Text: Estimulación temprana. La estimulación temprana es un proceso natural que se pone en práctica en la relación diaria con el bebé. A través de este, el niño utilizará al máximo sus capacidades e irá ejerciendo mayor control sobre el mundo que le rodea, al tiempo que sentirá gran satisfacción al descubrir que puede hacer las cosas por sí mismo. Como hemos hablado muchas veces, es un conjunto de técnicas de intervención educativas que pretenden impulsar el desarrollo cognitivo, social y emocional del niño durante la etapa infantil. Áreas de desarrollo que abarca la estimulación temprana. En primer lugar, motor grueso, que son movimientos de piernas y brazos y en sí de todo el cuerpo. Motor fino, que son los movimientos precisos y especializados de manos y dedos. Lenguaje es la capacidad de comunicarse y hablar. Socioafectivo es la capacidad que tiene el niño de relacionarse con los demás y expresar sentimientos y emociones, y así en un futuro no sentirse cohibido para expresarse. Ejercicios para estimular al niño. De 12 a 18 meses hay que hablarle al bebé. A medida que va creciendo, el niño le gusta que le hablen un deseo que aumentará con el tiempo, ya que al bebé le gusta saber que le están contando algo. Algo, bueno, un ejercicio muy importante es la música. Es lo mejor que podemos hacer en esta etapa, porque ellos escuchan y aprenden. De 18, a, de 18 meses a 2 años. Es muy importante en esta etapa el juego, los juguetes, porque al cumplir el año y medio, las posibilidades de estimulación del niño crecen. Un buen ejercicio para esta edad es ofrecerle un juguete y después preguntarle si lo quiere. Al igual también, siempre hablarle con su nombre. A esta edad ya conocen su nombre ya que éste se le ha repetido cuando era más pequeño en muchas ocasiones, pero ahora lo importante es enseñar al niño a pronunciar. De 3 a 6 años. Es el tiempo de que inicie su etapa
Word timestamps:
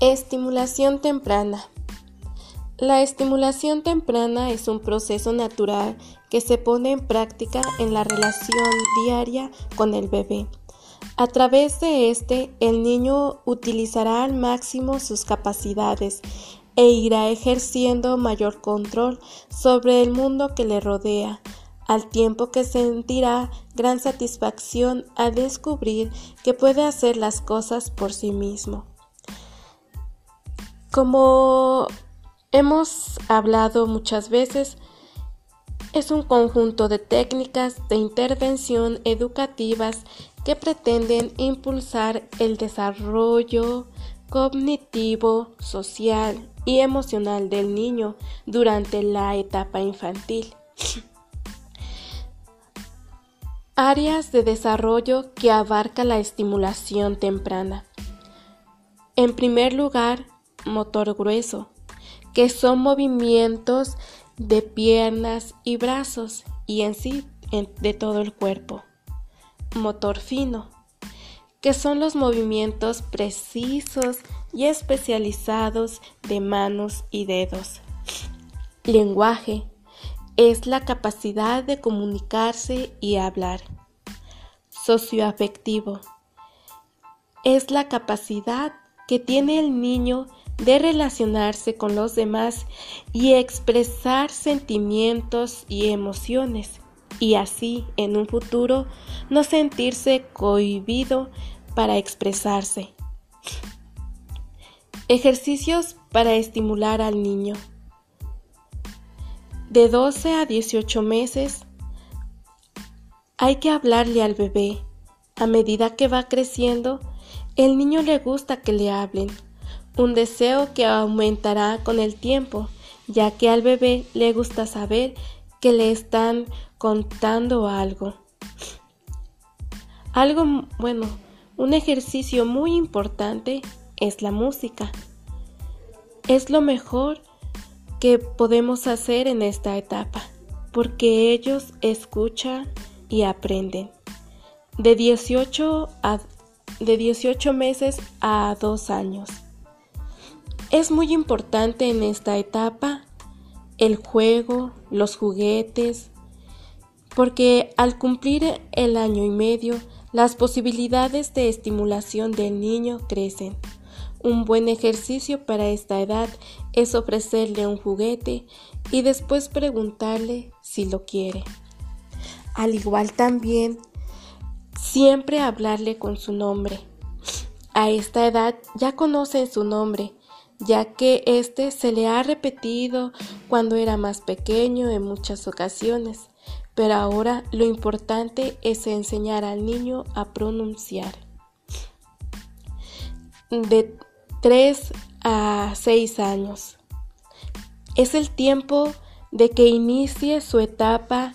Estimulación 0.00 1.02
temprana. 1.02 1.68
La 2.78 3.02
estimulación 3.02 3.82
temprana 3.82 4.50
es 4.50 4.66
un 4.66 4.80
proceso 4.80 5.34
natural 5.34 5.98
que 6.30 6.40
se 6.40 6.56
pone 6.56 6.92
en 6.92 7.06
práctica 7.06 7.60
en 7.78 7.92
la 7.92 8.04
relación 8.04 8.64
diaria 9.04 9.50
con 9.76 9.92
el 9.92 10.08
bebé. 10.08 10.46
A 11.18 11.26
través 11.26 11.80
de 11.80 12.08
este, 12.08 12.50
el 12.60 12.82
niño 12.82 13.40
utilizará 13.44 14.24
al 14.24 14.32
máximo 14.32 15.00
sus 15.00 15.26
capacidades 15.26 16.22
e 16.76 16.86
irá 16.86 17.28
ejerciendo 17.28 18.16
mayor 18.16 18.62
control 18.62 19.20
sobre 19.50 20.00
el 20.00 20.12
mundo 20.12 20.54
que 20.54 20.64
le 20.64 20.80
rodea, 20.80 21.42
al 21.86 22.08
tiempo 22.08 22.50
que 22.50 22.64
sentirá 22.64 23.50
gran 23.74 24.00
satisfacción 24.00 25.04
al 25.14 25.34
descubrir 25.34 26.10
que 26.42 26.54
puede 26.54 26.84
hacer 26.84 27.18
las 27.18 27.42
cosas 27.42 27.90
por 27.90 28.14
sí 28.14 28.32
mismo. 28.32 28.89
Como 30.90 31.86
hemos 32.50 33.20
hablado 33.28 33.86
muchas 33.86 34.28
veces, 34.28 34.76
es 35.92 36.10
un 36.10 36.24
conjunto 36.24 36.88
de 36.88 36.98
técnicas 36.98 37.88
de 37.88 37.94
intervención 37.94 39.00
educativas 39.04 40.00
que 40.44 40.56
pretenden 40.56 41.32
impulsar 41.36 42.24
el 42.40 42.56
desarrollo 42.56 43.86
cognitivo, 44.30 45.52
social 45.60 46.48
y 46.64 46.80
emocional 46.80 47.50
del 47.50 47.72
niño 47.72 48.16
durante 48.46 49.04
la 49.04 49.36
etapa 49.36 49.80
infantil. 49.80 50.54
Áreas 53.76 54.32
de 54.32 54.42
desarrollo 54.42 55.34
que 55.34 55.52
abarca 55.52 56.02
la 56.02 56.18
estimulación 56.18 57.16
temprana. 57.16 57.84
En 59.16 59.34
primer 59.34 59.72
lugar, 59.72 60.26
motor 60.64 61.14
grueso, 61.14 61.70
que 62.34 62.48
son 62.48 62.78
movimientos 62.78 63.96
de 64.36 64.62
piernas 64.62 65.54
y 65.64 65.76
brazos 65.76 66.44
y 66.66 66.82
en 66.82 66.94
sí 66.94 67.26
de 67.80 67.94
todo 67.94 68.20
el 68.20 68.32
cuerpo. 68.32 68.82
Motor 69.74 70.18
fino, 70.18 70.70
que 71.60 71.74
son 71.74 72.00
los 72.00 72.16
movimientos 72.16 73.02
precisos 73.02 74.18
y 74.52 74.64
especializados 74.66 76.00
de 76.28 76.40
manos 76.40 77.04
y 77.10 77.26
dedos. 77.26 77.80
Lenguaje 78.84 79.64
es 80.36 80.66
la 80.66 80.84
capacidad 80.84 81.62
de 81.62 81.80
comunicarse 81.80 82.96
y 83.00 83.16
hablar. 83.16 83.60
Socioafectivo 84.70 86.00
es 87.44 87.70
la 87.70 87.88
capacidad 87.88 88.72
que 89.06 89.18
tiene 89.18 89.58
el 89.58 89.80
niño 89.80 90.28
de 90.60 90.78
relacionarse 90.78 91.74
con 91.74 91.94
los 91.94 92.14
demás 92.14 92.66
y 93.12 93.34
expresar 93.34 94.30
sentimientos 94.30 95.64
y 95.68 95.88
emociones, 95.88 96.80
y 97.18 97.34
así 97.34 97.86
en 97.96 98.16
un 98.16 98.26
futuro 98.26 98.86
no 99.30 99.42
sentirse 99.42 100.26
cohibido 100.32 101.30
para 101.74 101.96
expresarse. 101.96 102.92
Ejercicios 105.08 105.96
para 106.12 106.34
estimular 106.34 107.00
al 107.00 107.22
niño. 107.22 107.54
De 109.70 109.88
12 109.88 110.34
a 110.34 110.46
18 110.46 111.02
meses 111.02 111.64
hay 113.38 113.56
que 113.56 113.70
hablarle 113.70 114.22
al 114.22 114.34
bebé. 114.34 114.78
A 115.36 115.46
medida 115.46 115.96
que 115.96 116.06
va 116.06 116.28
creciendo, 116.28 117.00
el 117.56 117.78
niño 117.78 118.02
le 118.02 118.18
gusta 118.18 118.60
que 118.60 118.72
le 118.72 118.90
hablen 118.90 119.30
un 120.00 120.14
deseo 120.14 120.72
que 120.72 120.86
aumentará 120.86 121.78
con 121.84 122.00
el 122.00 122.14
tiempo, 122.14 122.68
ya 123.06 123.30
que 123.30 123.50
al 123.50 123.62
bebé 123.62 124.04
le 124.14 124.32
gusta 124.32 124.66
saber 124.66 125.14
que 125.60 125.72
le 125.72 125.90
están 125.90 126.46
contando 126.78 127.68
algo. 127.68 128.14
Algo, 130.12 130.66
bueno, 130.78 131.06
un 131.56 131.74
ejercicio 131.74 132.46
muy 132.46 132.74
importante 132.74 133.60
es 133.96 134.22
la 134.22 134.30
música. 134.30 134.90
Es 136.26 136.48
lo 136.48 136.62
mejor 136.62 137.20
que 138.00 138.18
podemos 138.18 138.86
hacer 138.86 139.28
en 139.28 139.42
esta 139.42 139.76
etapa, 139.76 140.22
porque 140.72 141.32
ellos 141.32 141.74
escuchan 141.82 142.68
y 143.10 143.22
aprenden. 143.22 143.90
De 144.78 144.96
18, 144.96 145.88
a, 146.02 146.20
de 146.80 146.96
18 146.96 147.52
meses 147.52 147.98
a 148.20 148.56
2 148.58 148.88
años. 148.88 149.28
Es 150.70 150.92
muy 150.92 151.12
importante 151.12 151.90
en 151.90 152.04
esta 152.04 152.38
etapa 152.38 153.02
el 153.78 153.96
juego, 153.96 154.70
los 154.88 155.16
juguetes, 155.16 156.10
porque 157.16 157.74
al 157.76 157.98
cumplir 157.98 158.60
el 158.70 158.96
año 158.96 159.24
y 159.24 159.30
medio, 159.30 159.74
las 160.12 160.36
posibilidades 160.36 161.34
de 161.34 161.48
estimulación 161.48 162.30
del 162.30 162.60
niño 162.60 163.00
crecen. 163.08 163.56
Un 164.22 164.44
buen 164.44 164.68
ejercicio 164.68 165.44
para 165.44 165.66
esta 165.66 166.00
edad 166.00 166.28
es 166.72 166.94
ofrecerle 166.94 167.66
un 167.66 167.76
juguete 167.76 168.46
y 168.92 169.02
después 169.02 169.48
preguntarle 169.48 170.52
si 170.62 170.84
lo 170.84 171.04
quiere. 171.04 171.42
Al 172.54 172.76
igual 172.76 173.12
también, 173.12 173.78
siempre 174.80 175.40
hablarle 175.40 175.98
con 175.98 176.16
su 176.16 176.32
nombre. 176.32 176.78
A 177.74 177.90
esta 177.90 178.24
edad 178.28 178.54
ya 178.76 178.94
conocen 178.94 179.50
su 179.50 179.64
nombre 179.64 180.12
ya 180.60 180.84
que 180.84 181.22
éste 181.26 181.70
se 181.70 181.92
le 181.92 182.06
ha 182.06 182.22
repetido 182.22 183.12
cuando 183.48 183.76
era 183.76 183.96
más 183.96 184.20
pequeño 184.20 184.90
en 184.90 185.02
muchas 185.02 185.48
ocasiones, 185.48 186.28
pero 186.74 186.94
ahora 186.94 187.44
lo 187.52 187.64
importante 187.64 188.56
es 188.62 188.86
enseñar 188.86 189.44
al 189.44 189.64
niño 189.64 190.04
a 190.14 190.32
pronunciar. 190.32 191.14
De 193.50 193.96
3 194.42 194.92
a 195.24 195.72
6 195.74 196.20
años. 196.20 196.78
Es 197.96 198.14
el 198.14 198.30
tiempo 198.30 198.92
de 199.32 199.50
que 199.50 199.66
inicie 199.66 200.40
su 200.40 200.60
etapa 200.60 201.34